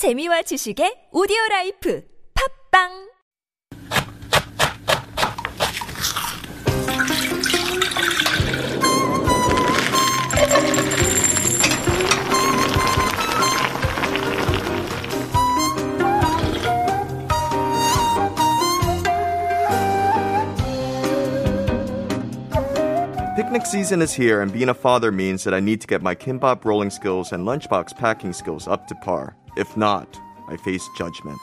재미와 0.00 0.40
지식의 0.48 1.10
오디오 1.12 1.36
라이프 1.50 2.02
팝빵 2.72 3.10
Picnic 23.36 23.66
season 23.66 24.00
is 24.00 24.14
here, 24.14 24.40
and 24.40 24.50
being 24.50 24.70
a 24.70 24.74
father 24.74 25.12
means 25.12 25.44
that 25.44 25.52
I 25.52 25.60
need 25.60 25.82
to 25.82 25.86
get 25.86 26.00
my 26.00 26.14
kimbap 26.14 26.64
rolling 26.64 26.88
skills 26.88 27.32
and 27.32 27.44
lunchbox 27.44 27.96
packing 27.96 28.32
skills 28.32 28.66
up 28.66 28.86
to 28.88 28.94
par. 28.94 29.36
If 29.56 29.76
not, 29.76 30.18
I 30.48 30.56
face 30.56 30.88
judgment. 30.96 31.38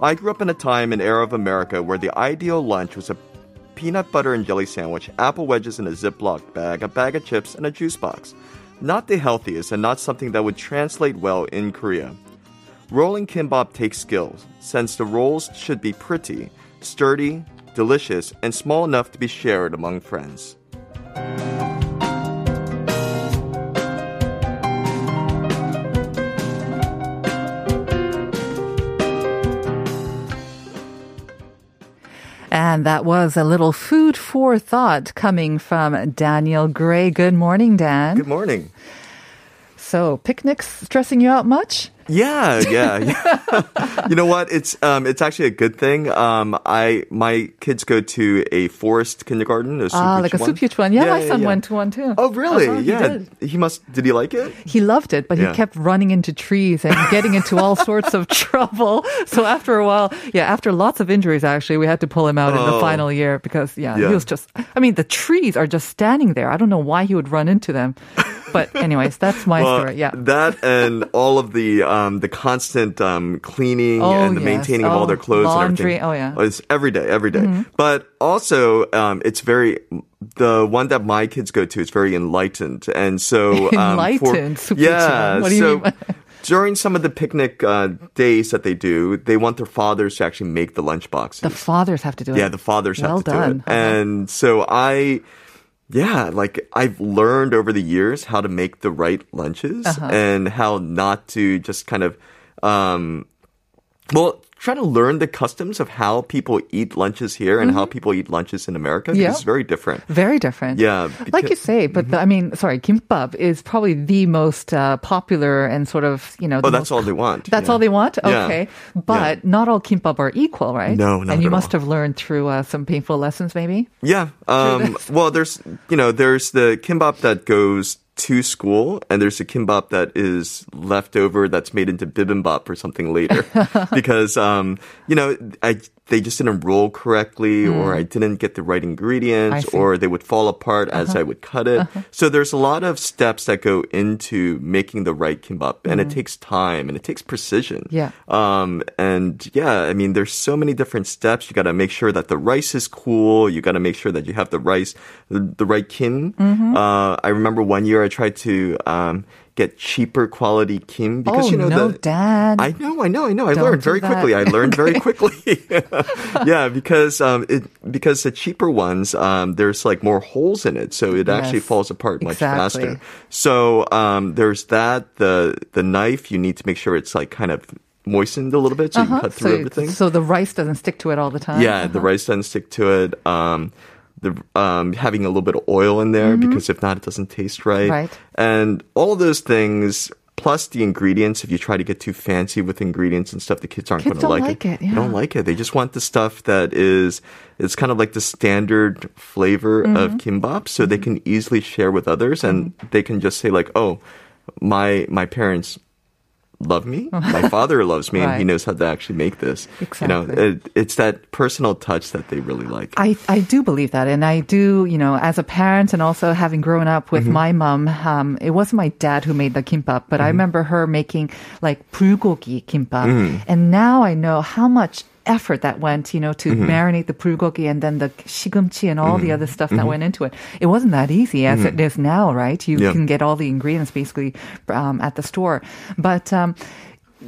I 0.00 0.14
grew 0.14 0.30
up 0.30 0.40
in 0.40 0.50
a 0.50 0.54
time 0.54 0.92
and 0.92 1.02
era 1.02 1.24
of 1.24 1.32
America 1.32 1.82
where 1.82 1.98
the 1.98 2.16
ideal 2.16 2.64
lunch 2.64 2.94
was 2.94 3.10
a 3.10 3.16
peanut 3.74 4.10
butter 4.10 4.34
and 4.34 4.46
jelly 4.46 4.66
sandwich, 4.66 5.10
apple 5.18 5.46
wedges 5.46 5.78
in 5.78 5.86
a 5.86 5.90
Ziploc 5.90 6.54
bag, 6.54 6.82
a 6.82 6.88
bag 6.88 7.16
of 7.16 7.24
chips, 7.24 7.54
and 7.54 7.66
a 7.66 7.70
juice 7.70 7.96
box. 7.96 8.34
Not 8.80 9.08
the 9.08 9.18
healthiest 9.18 9.72
and 9.72 9.82
not 9.82 10.00
something 10.00 10.32
that 10.32 10.44
would 10.44 10.56
translate 10.56 11.16
well 11.16 11.44
in 11.46 11.72
Korea. 11.72 12.14
Rolling 12.90 13.26
kimbap 13.26 13.72
takes 13.72 13.98
skills, 13.98 14.46
since 14.60 14.96
the 14.96 15.04
rolls 15.04 15.50
should 15.54 15.80
be 15.80 15.92
pretty, 15.92 16.50
sturdy, 16.80 17.44
delicious, 17.74 18.32
and 18.42 18.54
small 18.54 18.84
enough 18.84 19.12
to 19.12 19.18
be 19.18 19.26
shared 19.26 19.74
among 19.74 20.00
friends. 20.00 20.56
And 32.78 32.86
that 32.86 33.04
was 33.04 33.36
a 33.36 33.42
little 33.42 33.72
food 33.72 34.16
for 34.16 34.56
thought 34.56 35.12
coming 35.16 35.58
from 35.58 36.12
Daniel 36.12 36.68
Gray. 36.68 37.10
Good 37.10 37.34
morning, 37.34 37.76
Dan. 37.76 38.16
Good 38.16 38.28
morning. 38.28 38.70
So, 39.88 40.18
picnics 40.18 40.68
stressing 40.84 41.22
you 41.22 41.30
out 41.30 41.46
much? 41.46 41.88
Yeah, 42.10 42.60
yeah, 42.60 42.98
yeah. 42.98 44.06
you 44.10 44.16
know 44.16 44.26
what? 44.26 44.52
It's 44.52 44.76
um, 44.82 45.06
it's 45.06 45.20
actually 45.22 45.46
a 45.46 45.50
good 45.50 45.76
thing. 45.76 46.08
Um, 46.10 46.58
I 46.66 47.04
my 47.10 47.48
kids 47.60 47.84
go 47.84 48.00
to 48.00 48.44
a 48.52 48.68
forest 48.68 49.24
kindergarten. 49.24 49.80
A 49.80 49.88
Ah, 49.94 50.18
like 50.20 50.32
a 50.34 50.38
soup 50.38 50.60
one. 50.78 50.92
Yeah, 50.92 51.04
my 51.06 51.26
son 51.26 51.40
yeah. 51.42 51.46
went 51.46 51.64
to 51.64 51.74
one 51.74 51.90
too. 51.90 52.14
Oh, 52.18 52.30
really? 52.32 52.68
Uh-huh, 52.68 52.80
he 52.80 52.90
yeah. 52.90 53.08
did. 53.08 53.28
He 53.40 53.56
must. 53.58 53.80
Did 53.92 54.04
he 54.06 54.12
like 54.12 54.32
it? 54.34 54.52
He 54.66 54.80
loved 54.80 55.12
it, 55.12 55.26
but 55.28 55.36
Yeah. 55.38 55.48
he 55.50 55.54
kept 55.54 55.74
running 55.76 56.10
into 56.10 56.32
trees 56.34 56.84
and 56.84 56.94
getting 57.10 57.32
into 57.34 57.56
all 57.58 57.76
sorts 57.90 58.12
of 58.14 58.26
trouble. 58.28 59.04
So 59.26 59.44
after 59.44 59.76
a 59.78 59.84
while, 59.86 60.12
yeah, 60.34 60.44
after 60.52 60.72
lots 60.72 61.00
of 61.00 61.10
injuries, 61.10 61.44
actually, 61.44 61.76
we 61.78 61.86
had 61.86 62.00
to 62.00 62.06
pull 62.06 62.26
him 62.28 62.36
out 62.38 62.50
in 62.56 62.60
the 62.64 62.74
Oh. 62.76 62.80
final 62.80 63.10
year 63.12 63.38
because, 63.38 63.76
yeah, 63.76 63.96
Yeah. 63.98 64.08
he 64.08 64.14
was 64.14 64.24
just, 64.24 64.48
I 64.76 64.80
mean, 64.80 64.94
the 64.94 65.04
trees 65.04 65.56
are 65.56 65.66
just 65.66 65.88
standing 65.88 66.32
there. 66.34 66.50
I 66.50 66.56
don't 66.56 66.68
know 66.70 66.78
why 66.92 67.04
he 67.04 67.14
would 67.14 67.28
run 67.28 67.48
into 67.48 67.72
them. 67.72 67.94
But 68.52 68.74
anyways, 68.74 69.16
that's 69.18 69.46
my 69.46 69.62
Well, 69.62 69.78
story. 69.80 69.96
Yeah. 69.96 70.10
That 70.14 70.62
and 70.64 71.04
all 71.12 71.38
of 71.38 71.52
the 71.52 71.82
um, 71.82 72.20
the 72.20 72.28
constant 72.28 73.00
um, 73.00 73.40
cleaning 73.40 74.02
Oh, 74.02 74.12
and 74.12 74.36
the 74.36 74.40
yes. 74.40 74.44
maintaining 74.46 74.86
of 74.86 74.92
all 74.92 75.06
their 75.06 75.16
Oh, 75.16 75.20
clothes 75.20 75.44
laundry. 75.46 75.94
and 75.96 76.02
everything. 76.02 76.02
Oh, 76.02 76.12
yeah. 76.40 76.46
It's 76.46 76.62
every 76.70 76.90
day, 76.90 77.06
every 77.08 77.30
day. 77.30 77.64
But 77.76 78.06
also, 78.20 78.86
um, 78.92 79.22
it's 79.24 79.40
very 79.40 79.78
the 80.36 80.66
one 80.68 80.88
that 80.88 81.04
my 81.04 81.26
kids 81.26 81.50
go 81.50 81.64
to 81.64 81.80
is 81.80 81.90
very 81.90 82.14
enlightened, 82.14 82.86
and 82.94 83.20
so 83.20 83.52
um, 83.66 83.70
for- 83.70 83.76
Enlightened? 83.78 84.58
super 84.58 84.80
yeah. 84.80 85.38
What 85.40 85.48
do 85.50 85.54
you 85.54 85.60
so 85.60 85.72
mean 85.74 85.80
by- 85.82 85.92
during 86.42 86.74
some 86.76 86.94
of 86.96 87.02
the 87.02 87.10
picnic 87.10 87.62
uh, 87.64 87.88
days 88.14 88.50
that 88.52 88.62
they 88.62 88.72
do, 88.74 89.16
they 89.16 89.36
want 89.36 89.56
their 89.56 89.66
fathers 89.66 90.16
to 90.16 90.24
actually 90.24 90.48
make 90.50 90.74
the 90.74 90.82
lunch 90.82 91.10
boxes. 91.10 91.40
The 91.42 91.50
fathers 91.50 92.02
have 92.02 92.14
to 92.16 92.24
do 92.24 92.32
it. 92.34 92.38
Yeah, 92.38 92.48
the 92.48 92.58
fathers 92.58 93.00
Well 93.02 93.16
have 93.16 93.24
to 93.24 93.30
done. 93.30 93.52
do 93.58 93.64
it. 93.66 93.72
And 93.72 94.30
so 94.30 94.64
I, 94.68 95.20
yeah, 95.90 96.30
like 96.32 96.68
I've 96.74 97.00
learned 97.00 97.54
over 97.54 97.72
the 97.72 97.82
years 97.82 98.24
how 98.24 98.40
to 98.40 98.48
make 98.48 98.80
the 98.80 98.90
right 98.90 99.22
lunches 99.32 99.86
Uh-huh. 99.86 100.06
and 100.12 100.48
how 100.48 100.78
not 100.78 101.28
to 101.28 101.58
just 101.58 101.86
kind 101.86 102.02
of, 102.02 102.16
um, 102.62 103.26
well, 104.12 104.42
try 104.58 104.74
to 104.74 104.82
learn 104.82 105.18
the 105.18 105.26
customs 105.26 105.80
of 105.80 105.88
how 105.88 106.22
people 106.22 106.60
eat 106.70 106.96
lunches 106.96 107.34
here 107.34 107.60
and 107.60 107.70
how 107.72 107.86
people 107.86 108.12
eat 108.12 108.28
lunches 108.30 108.68
in 108.68 108.74
America 108.76 109.12
Mm-hmm. 109.12 109.20
Yeah. 109.22 109.30
it's 109.30 109.42
very 109.42 109.64
different. 109.64 110.02
Very 110.08 110.38
different. 110.38 110.78
Yeah, 110.80 111.08
like 111.32 111.48
you 111.48 111.56
say, 111.56 111.86
but 111.86 112.10
the, 112.10 112.18
I 112.20 112.26
mean, 112.26 112.54
sorry, 112.56 112.78
kimbap 112.80 113.34
is 113.36 113.62
probably 113.62 113.94
the 113.94 114.26
most 114.26 114.74
uh, 114.74 114.96
popular 114.98 115.64
and 115.66 115.86
sort 115.88 116.04
of, 116.04 116.36
you 116.40 116.48
know, 116.48 116.60
Oh, 116.64 116.70
that's 116.70 116.90
most 116.90 116.92
all 116.92 117.02
they 117.02 117.12
want. 117.12 117.48
That's 117.50 117.66
Yeah. 117.68 117.72
all 117.72 117.78
they 117.78 117.88
want? 117.88 118.18
Yeah. 118.24 118.44
Okay. 118.44 118.68
But 118.94 119.44
not 119.44 119.68
all 119.68 119.80
kimbap 119.80 120.18
are 120.18 120.32
equal, 120.34 120.74
right? 120.74 120.96
No, 120.98 121.22
not 121.22 121.32
And 121.34 121.42
you 121.42 121.50
must 121.50 121.74
all. 121.74 121.80
have 121.80 121.88
learned 121.88 122.16
through 122.16 122.48
uh, 122.48 122.62
some 122.62 122.84
painful 122.84 123.16
lessons, 123.18 123.54
maybe? 123.54 123.88
Yeah. 124.02 124.28
Um, 124.48 124.96
well, 125.10 125.30
there's, 125.30 125.62
you 125.88 125.96
know, 125.96 126.10
there's 126.12 126.50
the 126.50 126.78
kimbap 126.82 127.18
that 127.20 127.46
goes 127.46 127.98
to 128.18 128.42
school 128.42 129.00
and 129.08 129.22
there's 129.22 129.40
a 129.40 129.44
kimbap 129.44 129.88
that 129.90 130.12
is 130.14 130.66
left 130.74 131.16
over 131.16 131.48
that's 131.48 131.72
made 131.72 131.88
into 131.88 132.06
bibimbap 132.06 132.68
or 132.68 132.74
something 132.74 133.12
later. 133.14 133.44
Because, 133.94 134.36
um, 134.36 134.78
you 135.06 135.14
know, 135.14 135.36
I, 135.62 135.80
they 136.08 136.20
just 136.20 136.38
didn't 136.38 136.60
roll 136.60 136.90
correctly 136.90 137.66
or 137.66 137.94
I 137.94 138.02
didn't 138.02 138.36
get 138.36 138.54
the 138.54 138.62
right 138.62 138.82
Hmm. 138.82 138.90
Ingredients. 138.90 139.68
Uh-huh. 139.68 139.78
or 139.78 139.98
they 139.98 140.06
would 140.06 140.22
fall 140.22 140.48
apart 140.48 140.88
as 140.90 141.14
I 141.14 141.22
would 141.22 141.40
cut 141.42 141.68
it. 141.68 141.86
So 142.10 142.28
there's 142.28 142.52
a 142.52 142.56
lot 142.56 142.82
of 142.84 142.98
steps 142.98 143.44
that 143.46 143.60
go 143.62 143.84
into 143.92 144.58
making 144.62 145.04
the 145.04 145.14
right 145.14 145.40
kimbap 145.40 145.76
and 145.84 146.00
it 146.00 146.10
takes 146.10 146.36
time 146.36 146.88
and 146.88 146.96
it 146.96 147.02
takes 147.04 147.22
precision. 147.22 147.82
Hmm. 147.90 147.96
Yeah. 147.96 148.10
Um, 148.28 148.82
and 148.98 149.48
yeah, 149.52 149.82
I 149.82 149.92
mean, 149.94 150.12
there's 150.14 150.32
so 150.32 150.56
many 150.56 150.74
different 150.74 151.06
steps. 151.06 151.48
You 151.50 151.54
got 151.54 151.64
to 151.64 151.72
make 151.72 151.90
sure 151.90 152.12
that 152.12 152.28
the 152.28 152.38
rice 152.38 152.74
is 152.74 152.88
cool. 152.88 153.48
You 153.50 153.60
got 153.60 153.72
to 153.72 153.80
make 153.80 153.96
sure 153.96 154.12
that 154.12 154.26
you 154.26 154.32
have 154.34 154.50
the 154.50 154.58
rice, 154.58 154.94
the, 155.30 155.40
the 155.40 155.66
right 155.66 155.88
kim. 155.88 156.32
Mm-hmm. 156.34 156.76
Uh, 156.76 157.16
I 157.22 157.28
remember 157.28 157.62
one 157.62 157.84
year 157.84 158.02
I 158.02 158.08
tried 158.08 158.36
to, 158.48 158.76
um, 158.86 159.24
get 159.58 159.76
cheaper 159.76 160.28
quality 160.28 160.78
kim 160.78 161.22
because, 161.22 161.46
oh, 161.46 161.50
you 161.50 161.58
know, 161.58 161.68
no, 161.68 161.88
the, 161.88 161.98
Dad. 161.98 162.60
I 162.60 162.70
know, 162.78 163.02
I 163.02 163.08
know, 163.08 163.26
I 163.26 163.32
know. 163.32 163.48
I 163.48 163.54
Don't 163.54 163.64
learned 163.64 163.82
very 163.82 163.98
that. 163.98 164.06
quickly. 164.12 164.32
I 164.32 164.44
learned 164.44 164.76
very 164.76 164.94
quickly. 165.00 165.34
yeah, 166.46 166.68
because 166.68 167.20
um, 167.20 167.44
it 167.48 167.64
because 167.90 168.22
the 168.22 168.30
cheaper 168.30 168.70
ones, 168.70 169.16
um, 169.16 169.56
there's 169.56 169.84
like 169.84 170.04
more 170.04 170.20
holes 170.20 170.64
in 170.64 170.76
it, 170.76 170.94
so 170.94 171.12
it 171.14 171.28
actually 171.28 171.58
falls 171.60 171.90
apart 171.90 172.22
much 172.22 172.34
exactly. 172.34 172.84
faster. 172.84 173.00
So 173.30 173.84
um, 173.90 174.34
there's 174.36 174.64
that. 174.66 175.16
The 175.16 175.58
the 175.72 175.82
knife, 175.82 176.30
you 176.30 176.38
need 176.38 176.56
to 176.58 176.62
make 176.64 176.76
sure 176.76 176.94
it's 176.94 177.14
like 177.16 177.30
kind 177.30 177.50
of 177.50 177.66
moistened 178.06 178.54
a 178.54 178.58
little 178.58 178.78
bit 178.78 178.94
so 178.94 179.02
you 179.02 179.08
can 179.08 179.20
cut 179.20 179.34
through 179.34 179.48
Uh-huh. 179.48 179.56
so, 179.56 179.58
everything. 179.58 179.90
so 179.90 180.08
the 180.08 180.22
rice 180.22 180.54
doesn't 180.54 180.76
stick 180.76 180.98
to 181.00 181.10
it 181.10 181.18
all 181.18 181.30
the 181.30 181.40
time? 181.40 181.60
Yeah, 181.60 181.86
the 181.88 182.00
rice 182.00 182.24
doesn't 182.26 182.44
stick 182.44 182.70
to 182.70 182.90
it. 183.02 183.26
Um, 183.26 183.72
the 184.20 184.42
um, 184.54 184.92
having 184.92 185.24
a 185.24 185.28
little 185.28 185.42
bit 185.42 185.56
of 185.56 185.62
oil 185.68 186.00
in 186.00 186.12
there 186.12 186.36
because 186.36 186.68
if 186.68 186.82
not, 186.82 186.96
it 186.96 187.02
doesn't 187.02 187.30
taste 187.30 187.64
right. 187.66 187.82
Mm-hmm. 187.90 187.90
Right. 187.90 188.18
And 188.34 188.82
all 188.94 189.12
of 189.12 189.18
those 189.18 189.40
things. 189.40 190.10
Plus 190.36 190.68
the 190.68 190.84
ingredients, 190.84 191.42
if 191.42 191.50
you 191.50 191.58
try 191.58 191.76
to 191.76 191.82
get 191.82 191.98
too 191.98 192.12
fancy 192.12 192.62
with 192.62 192.80
ingredients 192.80 193.32
and 193.32 193.42
stuff, 193.42 193.58
the 193.58 193.66
kids 193.66 193.90
aren't 193.90 194.04
going 194.04 194.18
to 194.20 194.28
like, 194.28 194.42
like 194.42 194.64
it, 194.64 194.78
They 194.78 194.94
don't 194.94 195.10
like 195.10 195.34
it. 195.34 195.46
They 195.46 195.56
just 195.56 195.74
want 195.74 195.94
the 195.94 196.00
stuff 196.00 196.44
that 196.44 196.72
is, 196.72 197.20
it's 197.58 197.74
kind 197.74 197.90
of 197.90 197.98
like 197.98 198.12
the 198.12 198.20
standard 198.20 199.10
flavor 199.16 199.82
of 199.82 200.12
Mm-hmm. 200.12 200.16
kimbap, 200.18 200.68
so 200.68 200.86
they 200.86 200.96
can 200.96 201.20
easily 201.26 201.60
share 201.60 201.90
with 201.90 202.06
others, 202.06 202.44
and 202.44 202.72
they 202.92 203.02
can 203.02 203.18
just 203.18 203.38
say 203.38 203.50
like, 203.50 203.68
"Oh, 203.74 203.98
my 204.60 205.06
my 205.10 205.26
parents 205.26 205.76
love 206.60 206.86
me. 206.86 207.08
My 207.12 207.48
father 207.48 207.84
loves 207.84 208.12
me, 208.12 208.20
and 208.20 208.38
he 208.38 208.44
knows 208.44 208.64
how 208.64 208.72
to 208.72 208.84
actually 208.84 209.16
make 209.16 209.38
this. 209.38 209.68
You 210.00 210.06
know, 210.06 210.22
it, 210.28 210.70
it's 210.74 210.96
that 210.96 211.30
personal 211.30 211.74
touch 211.74 212.12
that 212.12 212.28
they 212.28 212.40
really 212.40 212.66
like. 212.66 212.94
I, 212.96 213.16
I 213.28 213.40
do 213.40 213.62
believe 213.62 213.92
that. 213.92 214.08
And 214.08 214.24
I 214.24 214.40
do, 214.40 214.84
you 214.84 214.98
know, 214.98 215.16
as 215.16 215.38
a 215.38 215.42
parent 215.42 215.92
and 215.92 216.02
also 216.02 216.32
having 216.32 216.60
grown 216.60 216.88
up 216.88 217.12
with 217.12 217.24
mm-hmm. 217.24 217.32
my 217.32 217.52
mom, 217.52 217.88
um, 217.88 218.38
it 218.40 218.50
wasn't 218.50 218.78
my 218.78 218.88
dad 218.88 219.24
who 219.24 219.34
made 219.34 219.54
the 219.54 219.62
kimbap, 219.62 220.04
but 220.08 220.20
I 220.20 220.24
mm-hmm. 220.24 220.28
remember 220.28 220.62
her 220.64 220.86
making 220.86 221.30
like 221.62 221.90
bulgogi 221.92 222.64
kimbap. 222.64 223.06
Mm. 223.06 223.42
And 223.46 223.70
now 223.70 224.02
I 224.02 224.14
know 224.14 224.40
how 224.40 224.68
much 224.68 225.04
effort 225.28 225.62
that 225.62 225.78
went, 225.80 226.12
you 226.14 226.20
know, 226.20 226.32
to 226.32 226.54
marinate 226.56 227.06
the 227.06 227.14
bulgogi 227.14 227.70
and 227.70 227.82
then 227.82 227.98
the 227.98 228.08
shigumchi 228.26 228.88
and 228.90 228.98
all 228.98 229.18
the 229.18 229.30
other 229.32 229.46
stuff 229.46 229.70
that 229.70 229.86
went 229.86 230.02
into 230.02 230.24
it. 230.24 230.34
It 230.60 230.66
wasn't 230.66 230.92
that 230.92 231.10
easy 231.10 231.46
as 231.46 231.64
it 231.64 231.78
is 231.78 231.98
now, 231.98 232.32
right? 232.32 232.66
You 232.66 232.78
Yeah. 232.78 232.92
can 232.92 233.06
get 233.06 233.22
all 233.22 233.36
the 233.36 233.48
ingredients 233.48 233.90
basically 233.92 234.34
um, 234.68 235.00
at 235.00 235.14
the 235.14 235.22
store. 235.22 235.60
But 235.98 236.32
um, 236.32 236.54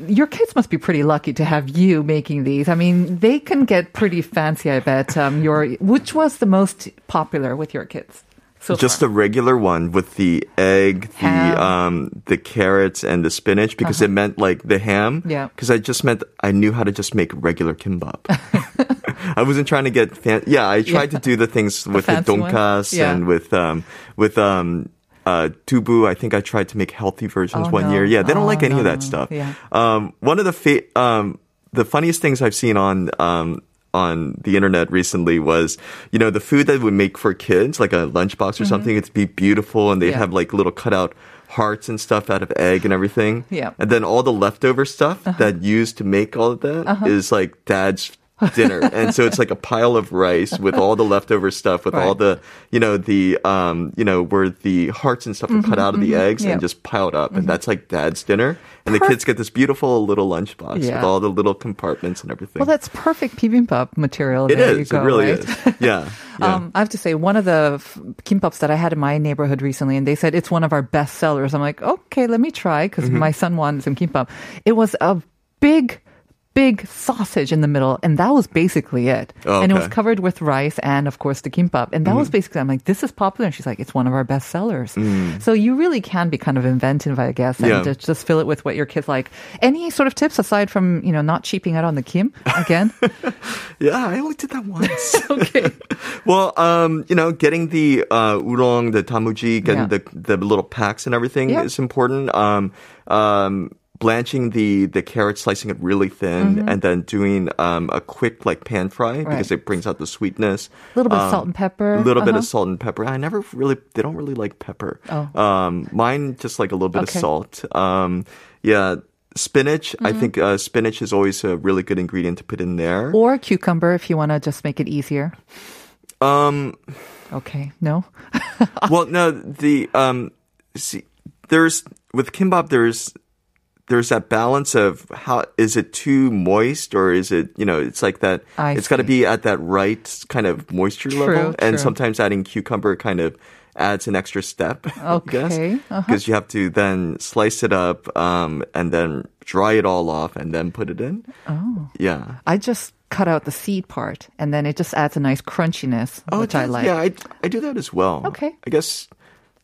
your 0.07 0.27
kids 0.27 0.55
must 0.55 0.71
be 0.71 0.79
pretty 0.79 1.03
lucky 1.03 1.33
to 1.35 1.45
have 1.45 1.69
you 1.69 2.03
making 2.03 2.45
these. 2.45 2.69
I 2.69 2.75
mean, 2.75 3.19
they 3.19 3.39
can 3.41 3.65
get 3.67 3.93
pretty 3.93 4.23
fancy, 4.23 4.71
I 4.71 4.81
bet. 4.81 5.17
Um, 5.17 5.43
your 5.43 5.67
which 5.81 6.15
was 6.15 6.39
the 6.39 6.47
most 6.47 6.89
popular 7.09 7.57
with 7.57 7.75
your 7.75 7.85
kids? 7.85 8.23
So 8.63 8.77
just 8.77 9.01
far? 9.01 9.09
a 9.09 9.13
regular 9.13 9.57
one 9.57 9.91
with 9.91 10.17
the 10.17 10.47
egg, 10.59 11.09
the 11.09 11.17
Ham. 11.17 11.53
Uh-huh. 11.57 11.65
um, 11.65 12.23
the 12.27 12.37
carrots, 12.37 13.03
and 13.05 13.25
the 13.25 13.31
spinach 13.31 13.77
because 13.77 14.03
it 14.03 14.11
meant 14.11 14.39
like 14.39 14.63
the 14.63 14.79
ham. 14.79 15.23
Yeah. 15.27 15.49
Because 15.49 15.71
I 15.71 15.79
just 15.79 16.05
meant 16.05 16.23
I 16.43 16.53
knew 16.53 16.71
how 16.73 16.85
to 16.85 16.93
just 16.93 17.15
make 17.15 17.33
regular 17.35 17.75
kimbap. 17.75 18.21
I 19.37 19.43
wasn't 19.43 19.67
trying 19.69 19.85
to 19.85 19.91
get 19.91 20.17
fan- 20.17 20.45
yeah. 20.47 20.69
I 20.69 20.83
tried 20.83 21.11
to 21.13 21.19
do 21.19 21.37
the 21.37 21.47
things 21.47 21.87
with 21.87 22.07
the, 22.07 22.13
ones? 22.15 22.27
donkas 22.27 22.93
Yeah. 22.93 23.13
and 23.13 23.27
with 23.27 23.53
um 23.53 23.85
with 24.17 24.37
um. 24.39 24.89
uh, 25.27 25.51
dubu. 25.67 26.09
I 26.09 26.15
think 26.15 26.33
I 26.35 26.41
tried 26.41 26.69
to 26.71 26.79
make 26.79 26.91
healthy 26.93 27.27
versions 27.29 27.69
Oh, 27.69 27.71
one 27.71 27.85
no. 27.85 27.93
year. 27.93 28.05
Yeah, 28.05 28.23
they 28.23 28.33
don't 28.35 28.45
Oh, 28.45 28.47
like 28.47 28.63
any 28.63 28.75
no, 28.75 28.79
of 28.81 28.85
that 28.85 29.01
no. 29.01 29.07
stuff. 29.07 29.29
Yeah. 29.31 29.53
Um, 29.73 30.13
one 30.21 30.39
of 30.39 30.45
the 30.45 30.53
fa- 30.53 30.85
um, 30.99 31.39
the 31.73 31.85
funniest 31.85 32.21
things 32.21 32.41
I've 32.43 32.55
seen 32.55 32.77
on 32.77 33.11
um, 33.21 33.63
on 33.93 34.41
the 34.45 34.57
internet 34.57 34.91
recently 34.91 35.39
was, 35.39 35.77
you 36.13 36.19
know, 36.19 36.31
the 36.31 36.41
food 36.41 36.67
that 36.69 36.81
we 36.81 36.91
make 36.91 37.19
for 37.19 37.35
kids, 37.35 37.81
like 37.81 37.93
a 37.93 38.07
lunchbox 38.09 38.61
or 38.61 38.65
something. 38.65 38.97
It'd 38.97 39.13
be 39.13 39.25
beautiful, 39.27 39.91
and 39.93 40.01
they'd 40.01 40.07
Mm-hmm. 40.11 40.13
Yeah. 40.13 40.19
have 40.19 40.33
like 40.33 40.53
little 40.53 40.73
cutout 40.73 41.15
hearts 41.49 41.89
and 41.89 42.01
stuff 42.01 42.31
out 42.31 42.43
of 42.43 42.53
egg 42.57 42.85
and 42.85 42.93
everything. 42.95 43.45
Yeah. 43.51 43.69
Uh-huh. 43.69 43.75
And 43.81 43.91
then 43.91 44.05
all 44.05 44.23
the 44.23 44.33
leftover 44.33 44.85
stuff 44.85 45.25
that 45.25 45.63
used 45.63 45.99
to 45.99 46.05
make 46.05 46.37
all 46.37 46.53
of 46.53 46.61
that 46.61 47.03
is 47.07 47.33
like 47.33 47.65
dad's 47.65 48.17
dinner. 48.55 48.81
and 48.93 49.15
so 49.15 49.25
it's 49.27 49.39
like 49.39 49.51
a 49.51 49.57
pile 49.57 49.97
of 49.97 50.13
rice 50.13 50.59
with 50.59 50.75
all 50.75 50.97
the 50.97 51.05
leftover 51.05 51.51
stuff 51.51 51.85
with 51.85 51.95
all 51.95 52.15
the, 52.15 52.41
you 52.71 52.81
know, 52.81 52.97
the, 52.97 53.39
um, 53.45 53.93
you 53.97 54.05
know, 54.05 54.23
where 54.23 54.49
the 54.51 54.89
hearts 54.89 55.27
and 55.27 55.37
stuff 55.37 55.51
are 55.51 55.63
cut 55.63 55.79
out 55.79 55.95
of 55.95 56.01
the 56.01 56.15
eggs 56.15 56.43
Mm-hmm, 56.43 56.53
and 56.53 56.61
just 56.61 56.83
piled 56.83 57.15
up. 57.15 57.35
And 57.35 57.47
that's 57.49 57.67
like 57.69 57.89
dad's 57.89 58.23
dinner. 58.23 58.59
And 58.87 58.95
the 58.95 59.01
kids 59.01 59.25
get 59.25 59.37
this 59.37 59.51
beautiful 59.51 60.07
little 60.07 60.29
lunchbox 60.31 60.81
with 60.81 61.05
all 61.05 61.21
the 61.21 61.29
little 61.29 61.55
compartments 61.55 62.23
and 62.23 62.31
everything. 62.33 62.61
Well, 62.61 62.67
that's 62.67 62.89
perfect 62.89 63.37
bibimbap 63.37 63.97
material. 63.97 64.47
it 64.51 64.57
there 64.57 64.71
is. 64.73 64.79
You 64.79 64.85
go, 64.87 65.01
it 65.03 65.05
really 65.05 65.31
right? 65.33 65.39
is. 65.39 65.57
Yeah. 65.81 66.09
yeah. 66.41 66.55
Um, 66.55 66.73
I 66.75 66.79
have 66.79 66.89
to 66.91 66.99
say, 66.99 67.15
one 67.15 67.37
of 67.37 67.45
the 67.45 67.73
f- 67.75 67.99
kimbaps 68.25 68.59
that 68.61 68.71
I 68.71 68.75
had 68.77 68.93
in 68.95 68.99
my 68.99 69.19
neighborhood 69.19 69.61
recently, 69.63 69.97
and 69.97 70.07
they 70.07 70.15
said 70.15 70.35
it's 70.35 70.51
one 70.51 70.65
of 70.65 70.73
our 70.73 70.83
best 70.83 71.17
sellers. 71.17 71.53
I'm 71.55 71.61
like, 71.61 71.83
okay, 71.83 72.27
let 72.27 72.41
me 72.41 72.51
try 72.51 72.87
because 72.87 73.05
Mm-hmm. 73.05 73.19
my 73.19 73.31
son 73.33 73.57
wanted 73.57 73.83
some 73.83 73.95
kimbap. 73.95 74.29
It 74.65 74.73
was 74.73 74.97
a 75.01 75.21
big, 75.61 76.01
big 76.61 76.87
sausage 76.87 77.51
in 77.57 77.61
the 77.65 77.69
middle, 77.75 77.99
and 78.05 78.19
that 78.19 78.31
was 78.39 78.47
basically 78.47 79.09
it. 79.09 79.33
Oh, 79.47 79.63
And 79.63 79.73
it 79.73 79.75
was. 79.75 79.85
Mm-hmm. 79.85 79.91
covered 80.01 80.21
with 80.21 80.37
rice 80.43 80.79
and, 80.85 81.09
of 81.09 81.17
course, 81.19 81.41
the 81.41 81.51
kimbap. 81.51 81.89
And 81.93 82.07
that 82.07 82.15
was 82.15 82.29
basically, 82.31 82.61
I'm 82.61 82.69
like, 82.69 82.85
this 82.85 83.03
is 83.03 83.11
popular. 83.11 83.47
And 83.47 83.55
she's 83.55 83.67
like, 83.67 83.81
it's 83.81 83.95
one 83.95 84.07
of 84.07 84.13
our 84.13 84.25
best 84.25 84.51
sellers. 84.55 84.93
So 85.45 85.53
you 85.53 85.75
really 85.75 86.01
can 86.01 86.29
be 86.29 86.39
kind 86.39 86.59
of 86.61 86.65
inventive, 86.65 87.19
I 87.19 87.33
guess, 87.33 87.59
and 87.61 87.67
Mm. 87.71 87.77
Yeah. 87.77 87.83
just, 87.89 88.01
just 88.07 88.27
fill 88.27 88.41
it 88.41 88.47
with 88.47 88.61
what 88.65 88.75
your 88.77 88.87
kids 88.87 89.09
like. 89.09 89.31
Any 89.63 89.91
sort 89.91 90.07
of 90.07 90.15
tips 90.15 90.39
aside 90.39 90.71
from, 90.71 91.03
you 91.05 91.13
know, 91.13 91.23
not 91.23 91.43
cheaping 91.49 91.77
out 91.77 91.85
on 91.85 91.95
the 91.97 92.03
kim 92.03 92.33
again? 92.57 92.93
yeah. 93.81 93.97
I 94.13 94.19
only 94.21 94.35
did 94.37 94.51
that 94.51 94.65
once. 94.67 95.17
okay. 95.31 95.71
Well, 96.27 96.53
um, 96.61 97.05
you 97.09 97.17
know, 97.17 97.33
getting 97.33 97.69
the 97.69 98.05
uh, 98.11 98.37
udon, 98.39 98.93
the 98.93 99.03
tamuji, 99.03 99.65
getting 99.65 99.89
Yeah. 99.89 99.99
the 99.99 100.01
the 100.13 100.37
little 100.37 100.65
packs 100.65 101.07
and 101.07 101.15
everything 101.15 101.49
Yeah. 101.51 101.65
is 101.65 101.79
important. 101.79 102.29
Um, 102.35 102.73
um, 103.09 103.73
blanching 104.01 104.51
the 104.51 104.87
the 104.87 105.03
carrot, 105.03 105.39
slicing 105.39 105.71
it 105.71 105.77
really 105.79 106.09
thin, 106.09 106.69
and 106.69 106.83
then 106.83 107.03
doing 107.03 107.49
um, 107.59 107.89
a 107.93 108.01
quick 108.01 108.45
like 108.45 108.65
pan 108.65 108.89
fry 108.89 109.19
because 109.23 109.47
Mm-hmm. 109.47 109.55
It 109.55 109.67
brings 109.67 109.87
out 109.87 109.99
the 109.99 110.07
sweetness. 110.07 110.69
A 110.95 110.99
little 110.99 111.11
bit 111.11 111.19
of 111.19 111.31
salt 111.31 111.45
and 111.47 111.55
pepper. 111.55 111.95
A 111.95 112.03
little 112.03 112.23
bit 112.25 112.31
Uh-huh. 112.31 112.39
of 112.39 112.45
salt 112.45 112.67
and 112.69 112.81
pepper. 112.81 113.05
I 113.05 113.17
never 113.19 113.45
really, 113.53 113.77
they 113.95 114.03
don't 114.03 114.17
really 114.17 114.35
like 114.35 114.59
pepper. 114.59 115.01
Oh. 115.09 115.29
Um, 115.41 115.89
mine 115.93 116.37
just 116.41 116.59
like 116.59 116.73
a 116.73 116.75
little 116.75 116.89
bit 116.89 117.03
Okay. 117.05 117.19
of 117.19 117.21
salt. 117.21 117.65
Um, 117.77 118.25
yeah, 118.63 118.97
spinach. 119.37 119.95
I 120.01 120.11
Mm-hmm. 120.11 120.21
think 120.21 120.39
uh, 120.39 120.57
spinach 120.59 121.03
is 121.03 121.13
always 121.13 121.45
a 121.45 121.57
really 121.57 121.83
good 121.85 121.99
ingredient 121.99 122.39
to 122.39 122.45
put 122.45 122.61
in 122.61 122.77
there. 122.77 123.13
Or 123.13 123.39
cucumber 123.39 123.93
if 123.95 124.11
you 124.11 124.17
want 124.17 124.31
to 124.33 124.41
just 124.41 124.65
make 124.65 124.81
it 124.81 124.89
easier. 124.89 125.33
Um, 126.21 126.75
Okay, 127.33 127.71
no? 127.81 128.05
well, 128.91 129.07
no, 129.07 129.31
the 129.31 129.89
um, 129.95 130.33
see, 130.75 131.05
there's 131.49 131.85
with 132.13 132.33
kimbap, 132.33 132.71
there's 132.71 133.15
there's 133.91 134.09
that 134.09 134.29
balance 134.31 134.75
of 134.75 135.05
how 135.13 135.45
is 135.59 135.77
it 135.77 135.93
too 135.93 136.31
moist 136.31 136.95
or 136.95 137.13
is 137.13 137.31
it 137.31 137.51
you 137.59 137.67
know 137.67 137.79
it's 137.79 138.03
like 138.03 138.21
that 138.21 138.43
I 138.57 138.73
it's 138.73 138.89
got 138.89 138.97
to 138.97 139.05
be 139.05 139.27
at 139.27 139.43
that 139.43 139.59
right 139.59 140.25
kind 140.31 140.47
of 140.47 140.73
moisture 140.73 141.11
True, 141.11 141.27
level 141.27 141.55
and 141.59 141.75
true. 141.75 141.79
sometimes 141.79 142.19
adding 142.21 142.45
cucumber 142.45 142.95
kind 142.97 143.19
of 143.21 143.37
adds 143.77 144.07
an 144.09 144.15
extra 144.17 144.43
step 144.43 144.87
Okay, 145.03 145.75
uh-huh. 145.75 146.03
because 146.07 146.27
you 146.27 146.35
have 146.35 146.47
to 146.49 146.71
then 146.71 147.19
slice 147.19 147.63
it 147.63 147.73
up 147.73 148.07
um, 148.17 148.63
and 148.75 148.93
then 148.93 149.27
dry 149.45 149.73
it 149.75 149.85
all 149.85 150.09
off 150.09 150.37
and 150.37 150.55
then 150.55 150.71
put 150.73 150.89
it 150.89 151.01
in 151.01 151.25
Oh. 151.49 151.91
yeah 151.99 152.37
I 152.47 152.57
just 152.57 152.95
cut 153.11 153.27
out 153.27 153.45
the 153.45 153.51
seed 153.51 153.89
part 153.89 154.29
and 154.39 154.55
then 154.55 154.67
it 154.67 154.77
just 154.77 154.95
adds 154.95 155.17
a 155.17 155.21
nice 155.21 155.43
crunchiness, 155.43 156.23
oh, 156.31 156.39
which 156.39 156.55
I 156.55 156.67
like. 156.67 156.87
Yeah, 156.87 156.95
I, 156.95 157.11
I 157.43 157.49
do 157.49 157.59
that 157.67 157.77
as 157.77 157.93
well. 157.93 158.23
Okay. 158.25 158.55
I 158.65 158.71
guess, 158.71 159.09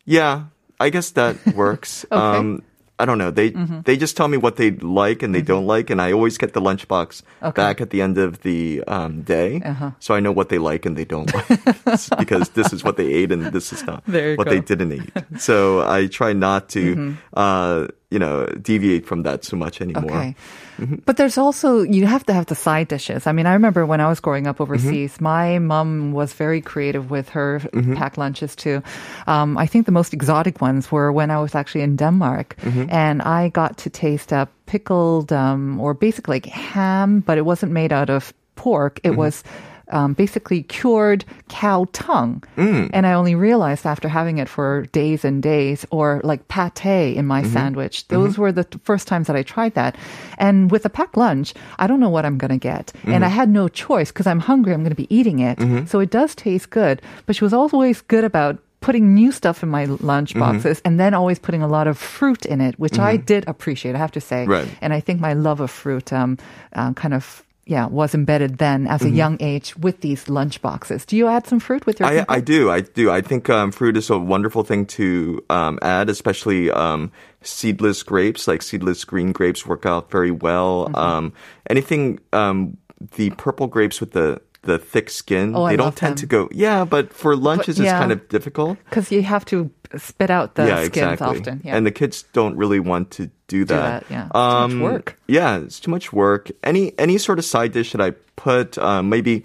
yeah, 0.05 0.47
I 0.81 0.91
guess 0.91 1.11
that 1.13 1.37
works. 1.55 2.05
Okay. 2.11 2.19
Um, 2.39 2.63
I 2.99 3.05
don't 3.05 3.19
know. 3.19 3.31
They 3.31 3.51
they 3.85 3.97
just 3.99 4.17
tell 4.17 4.27
me 4.29 4.39
what 4.39 4.57
they 4.57 4.71
like 4.71 5.23
and 5.23 5.35
they 5.35 5.43
don't 5.43 5.67
like, 5.67 5.91
and 5.91 6.01
I 6.01 6.13
always 6.13 6.39
get 6.39 6.55
the 6.55 6.61
lunchbox 6.63 7.23
Okay. 7.43 7.63
back 7.63 7.81
at 7.83 7.91
the 7.91 8.01
end 8.01 8.17
of 8.17 8.41
the 8.41 8.83
um, 8.89 9.21
day, 9.23 9.61
Uh-huh. 9.65 9.91
so 10.01 10.15
I 10.15 10.21
know 10.21 10.33
what 10.33 10.49
they 10.49 10.57
like 10.59 10.87
and 10.87 10.97
they 10.97 11.05
don't 11.05 11.29
like 11.35 11.49
because 12.19 12.49
this 12.57 12.73
is 12.73 12.83
what 12.85 12.97
they 12.97 13.13
ate 13.13 13.33
and 13.33 13.53
this 13.53 13.73
is 13.73 13.85
not 13.85 14.01
what 14.09 14.13
go. 14.13 14.33
Mm-hmm. 14.33 14.49
they 14.49 14.61
didn't 14.61 14.93
eat. 14.93 15.13
So 15.41 15.85
I 15.87 16.07
try 16.09 16.33
not 16.33 16.71
to, 16.71 17.17
uh, 17.37 17.89
you 18.11 18.19
know, 18.19 18.47
deviate 18.63 19.05
from 19.05 19.23
that 19.25 19.45
so 19.45 19.57
much 19.57 19.81
anymore. 19.81 20.05
Okay. 20.05 20.37
Mm-hmm. 20.79 20.97
But 21.05 21.17
there's 21.17 21.39
also, 21.39 21.83
you 21.83 22.07
have 22.07 22.25
to 22.27 22.33
have 22.33 22.47
the 22.47 22.55
side 22.55 22.87
dishes. 22.87 23.27
I 23.27 23.33
mean, 23.33 23.47
I 23.47 23.53
remember 23.55 23.85
when 23.85 24.01
I 24.01 24.09
was 24.09 24.21
growing 24.21 24.47
up 24.47 24.57
mm-hmm. 24.57 24.63
overseas, 24.63 25.21
my 25.21 25.59
mom 25.59 26.13
was 26.13 26.33
very 26.33 26.61
creative 26.61 27.11
with 27.11 27.29
her 27.31 27.59
mm-hmm. 27.59 27.95
packed 27.95 28.17
lunches 28.17 28.55
too. 28.55 28.83
Um, 29.27 29.59
I 29.59 29.67
think 29.67 29.87
the 29.87 29.93
most 29.93 30.15
exotic 30.15 30.61
ones 30.61 30.93
were 30.93 31.11
when 31.11 31.31
I 31.31 31.41
was 31.41 31.55
actually 31.55 31.83
in 31.83 31.97
Denmark 31.97 32.57
and 32.91 33.23
I 33.23 33.49
got 33.49 33.79
to 33.79 33.91
taste 33.91 34.31
a 34.31 34.47
pickled, 34.67 35.33
um, 35.33 35.81
or 35.81 35.95
basically 35.95 36.37
like 36.37 36.47
ham, 36.47 37.21
but 37.21 37.39
it 37.39 37.45
wasn't 37.45 37.73
made 37.73 37.93
out 37.93 38.11
of 38.11 38.33
pork. 38.55 39.01
It 39.03 39.17
was 39.17 39.43
um, 39.91 40.15
basically 40.15 40.63
cured 40.65 41.25
cow 41.49 41.87
tongue. 41.93 42.43
Mm. 42.57 42.91
And 42.93 43.07
I 43.07 43.13
only 43.13 43.35
realized 43.35 43.87
after 43.87 44.09
having 44.09 44.39
it 44.39 44.49
for 44.49 44.87
days 44.93 45.25
and 45.25 45.43
days, 45.43 45.87
or 45.91 46.21
like 46.25 46.49
pate 46.49 47.17
in 47.17 47.27
my 47.27 47.43
mm-hmm. 47.43 47.53
sandwich. 47.53 48.07
Mm-hmm. 48.09 48.15
Those 48.15 48.39
were 48.39 48.53
the 48.53 48.67
first 48.85 49.07
times 49.07 49.27
that 49.27 49.37
I 49.37 49.43
tried 49.43 49.75
that. 49.75 49.97
And 50.39 50.71
with 50.71 50.85
a 50.85 50.91
packed 50.91 51.17
lunch, 51.17 51.55
I 51.79 51.87
don't 51.87 52.01
know 52.01 52.11
what 52.11 52.25
I'm 52.25 52.39
going 52.39 52.51
to 52.51 52.59
get. 52.59 52.93
And 53.05 53.15
mm-hmm. 53.15 53.25
I 53.25 53.29
had 53.29 53.49
no 53.49 53.69
choice 53.69 54.11
because 54.11 54.27
I'm 54.27 54.41
hungry. 54.41 54.73
I'm 54.73 54.81
going 54.81 54.91
to 54.91 54.97
be 54.97 55.15
eating 55.15 55.39
it. 55.39 55.59
So 55.89 56.01
it 56.01 56.11
does 56.11 56.35
taste 56.35 56.71
good. 56.71 57.01
But 57.27 57.37
she 57.37 57.45
was 57.45 57.53
always 57.53 58.01
good 58.03 58.25
about 58.25 58.59
putting 58.81 59.15
new 59.15 59.33
stuff 59.33 59.63
in 59.63 59.69
my 59.69 59.87
lunch 59.87 60.35
boxes 60.35 60.81
and 60.85 61.01
then 61.01 61.15
always 61.15 61.39
putting 61.39 61.63
a 61.63 61.67
lot 61.67 61.89
of 61.89 61.99
fruit 61.99 62.47
in 62.47 62.61
it, 62.61 62.79
which 62.79 62.99
I 62.99 63.17
did 63.17 63.43
appreciate, 63.49 63.95
I 63.95 63.99
have 63.99 64.13
to 64.13 64.21
say. 64.21 64.47
Right. 64.47 64.69
And 64.81 64.93
I 64.93 65.01
think 65.01 65.21
my 65.21 65.33
love 65.33 65.61
of 65.61 65.71
fruit 65.71 66.13
um, 66.13 66.39
uh, 66.73 66.93
kind 66.93 67.15
of 67.15 67.43
yeah 67.67 67.87
was 67.87 68.15
embedded 68.15 68.59
then 68.59 68.87
as 68.87 69.03
a 69.03 69.11
young 69.11 69.37
age 69.41 69.77
with 69.77 70.01
these 70.01 70.29
lunch 70.29 70.63
boxes. 70.63 71.05
Do 71.05 71.17
you 71.17 71.27
add 71.29 71.47
some 71.47 71.61
fruit 71.61 71.85
with 71.87 72.01
your? 72.01 72.09
I, 72.09 72.25
I 72.29 72.41
do. 72.41 72.71
I 72.71 72.81
do. 72.81 73.11
I 73.11 73.21
think 73.21 73.51
um, 73.51 73.73
fruit 73.73 73.97
is 73.97 74.09
a 74.11 74.19
wonderful 74.19 74.63
thing 74.63 74.87
to 74.87 75.43
um, 75.51 75.79
add, 75.83 76.09
especially 76.09 76.71
um, 76.71 77.11
seedless 77.43 78.03
grapes, 78.03 78.47
like 78.49 78.63
seedless 78.63 79.05
green 79.05 79.33
grapes 79.33 79.67
work 79.67 79.85
out 79.85 80.11
very 80.11 80.31
well. 80.31 80.87
Mm-hmm. 80.87 80.97
Um, 80.97 81.33
anything, 81.69 82.21
um, 82.33 82.77
the 83.17 83.31
purple 83.31 83.67
grapes 83.67 84.01
with 84.01 84.13
the 84.13 84.41
the 84.63 84.79
thick 84.79 85.11
skin, 85.11 85.55
Oh, 85.55 85.63
I 85.63 85.73
they 85.73 85.77
don't 85.77 85.87
love 85.87 85.95
tend 85.95 86.13
them. 86.19 86.23
to 86.23 86.27
go. 86.27 86.49
Yeah, 86.51 86.85
but 86.85 87.13
for 87.13 87.37
lunches, 87.37 87.79
it's 87.79 87.87
yeah. 87.87 88.01
kind 88.01 88.11
of 88.11 88.29
difficult. 88.29 88.79
because 88.91 89.13
you 89.13 89.23
have 89.23 89.45
to 89.47 89.71
spit 89.97 90.31
out 90.31 90.55
the 90.55 90.67
yeah, 90.67 90.85
skins 90.85 90.97
exactly. 90.97 91.39
often. 91.41 91.61
Yeah. 91.65 91.77
And 91.77 91.87
the 91.87 91.91
kids 91.91 92.25
don't 92.33 92.57
really 92.57 92.81
want 92.81 93.11
to 93.13 93.31
do 93.49 93.65
that. 93.67 94.09
that, 94.09 94.11
yeah. 94.11 94.25
It's 94.27 94.73
too 94.73 94.79
much 94.79 94.93
work. 94.93 95.21
Yeah, 95.27 95.59
it's 95.59 95.81
too 95.81 95.91
much 95.91 96.13
work. 96.13 96.51
Any 96.63 96.99
any 96.99 97.19
sort 97.19 97.39
of 97.39 97.45
side 97.45 97.73
dish 97.73 97.93
that 97.93 98.01
I 98.01 98.11
put, 98.37 98.79
um, 98.79 99.09
maybe 99.09 99.45